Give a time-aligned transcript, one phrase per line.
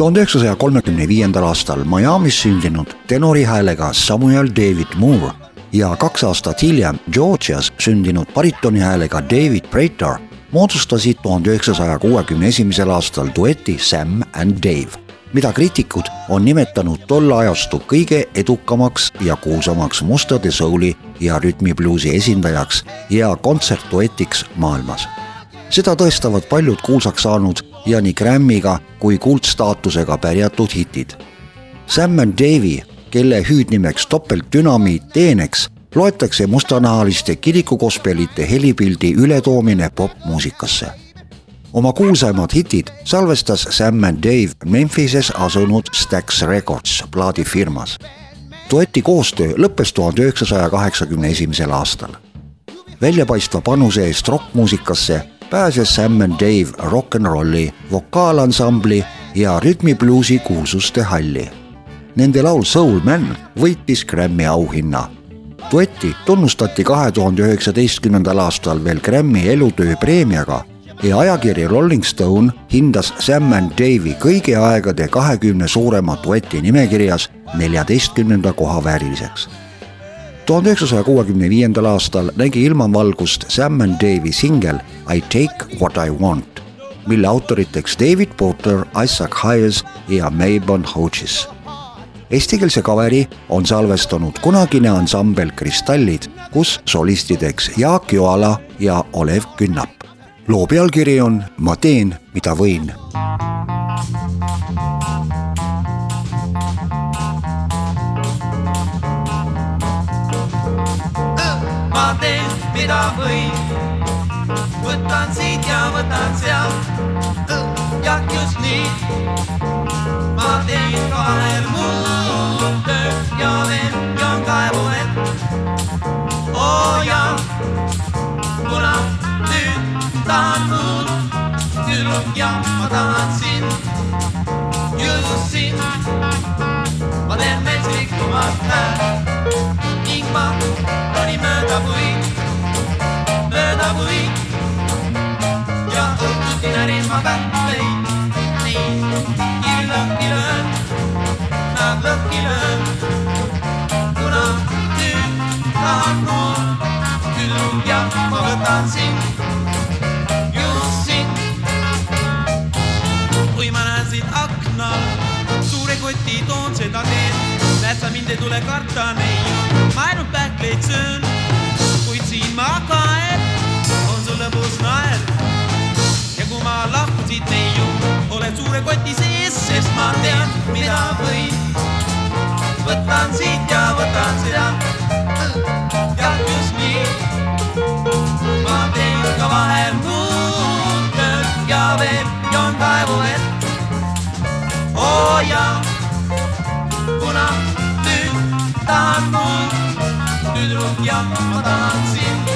[0.00, 5.32] tuhande üheksasaja kolmekümne viiendal aastal Miami's sündinud tenori häälega Samuel David Moore
[5.72, 10.16] ja kaks aastat hiljem Georgias sündinud baritoni häälega David Prater
[10.52, 14.96] moodustasid tuhande üheksasaja kuuekümne esimesel aastal dueti Sam and Dave,
[15.32, 22.84] mida kriitikud on nimetanud tolle ajastu kõige edukamaks ja kuulsamaks mustade souli ja rütmibluusi esindajaks
[23.10, 25.08] ja kontsertduetiks maailmas.
[25.70, 31.10] Seda tõestavad paljud kuulsaks saanud ja nii Grammy'ga kui kuldstaatusega pärjatud hitid.
[31.86, 32.78] Sam and Davey,
[33.10, 40.86] kelle hüüdnimeks topeltdünamiit teeneks, loetakse mustanahaliste kirikugospelite helipildi ületoomine popmuusikasse.
[41.72, 47.98] oma kuulsaimad hitid salvestas Sam and Dave Memphises asunud Stax Records plaadifirmas.
[48.70, 52.10] dueti koostöö lõppes tuhande üheksasaja kaheksakümne esimesel aastal
[53.00, 61.02] väljapaistva panuse eest rokkmuusikasse pääses Sam and Dave rock n rolli, vokaalansambli ja rütmibluusi kuulsuste
[61.02, 61.50] halli.
[62.16, 65.08] Nende laul Soul Man võitis Grammy auhinna.
[65.72, 70.64] duetti tunnustati kahe tuhande üheksateistkümnendal aastal veel Grammy elutöö preemiaga
[71.02, 78.52] ja ajakiri Rolling Stone hindas Sam and Dave'i kõigi aegade kahekümne suurema dueti nimekirjas neljateistkümnenda
[78.52, 79.48] koha vääriliseks
[80.50, 84.80] tuhande üheksasaja kuuekümne viiendal aastal nägi ilmavalgust Sam and Dave'i singel
[85.14, 86.62] I take what I want,
[87.06, 91.48] mille autoriteks David Porter, Isaac Hayes ja Mabon Hodges.
[92.30, 99.90] Eestikeelse kaveri on salvestanud kunagine ansambel Kristallid, kus solistideks Jaak Joala ja Olev Künnap.
[100.48, 102.90] loo pealkiri on Ma teen, mida võin
[112.80, 113.52] mida võin.
[114.80, 116.86] võtan siit ja võtan sealt.
[118.04, 118.86] jah, just nii.
[120.38, 125.20] ma teen kahel muud tööd ja veel joon kaevu vett.
[126.56, 127.36] oo jaa,
[128.64, 128.96] kuna
[129.50, 131.14] nüüd tahan muud.
[131.84, 133.68] tüdruk ja ma tahan sind,
[135.04, 136.79] just sind.
[146.30, 148.10] Õhtuti närin ma pähkleid,
[148.64, 148.84] nii
[149.64, 150.66] kivi lõhki löön,
[151.78, 152.80] nad lõhki löön.
[154.18, 154.44] kuna
[154.98, 155.40] nüüd
[155.74, 156.60] tahan noor
[157.36, 158.00] tüdruk ja
[158.32, 159.18] ma võtan sind,
[160.54, 161.34] just sind.
[163.56, 165.00] kui ma näen sind aknal,
[165.72, 170.82] suure koti toon seda teed näed sa mind ei tule karta neiu, ma ainult pähkleid
[170.86, 171.29] söön,
[178.90, 181.54] oled suure koti sees, sest ma tean, mida võin.
[182.86, 184.66] võtan siit ja võtan seda,
[186.18, 187.04] jah, just nii.
[188.64, 193.64] ma teen ka vahel muud tööd ja veel joon kaevu vett.
[194.94, 195.82] oo jaa
[197.20, 197.46] kuna
[198.04, 198.34] nüüd
[198.86, 199.66] tahan mul
[200.54, 202.49] tüdruk ja ma tahan sind,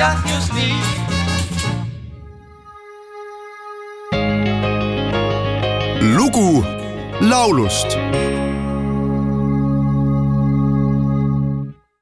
[0.00, 0.74] jah, just nii.
[6.16, 6.64] Lugu
[7.20, 7.98] laulust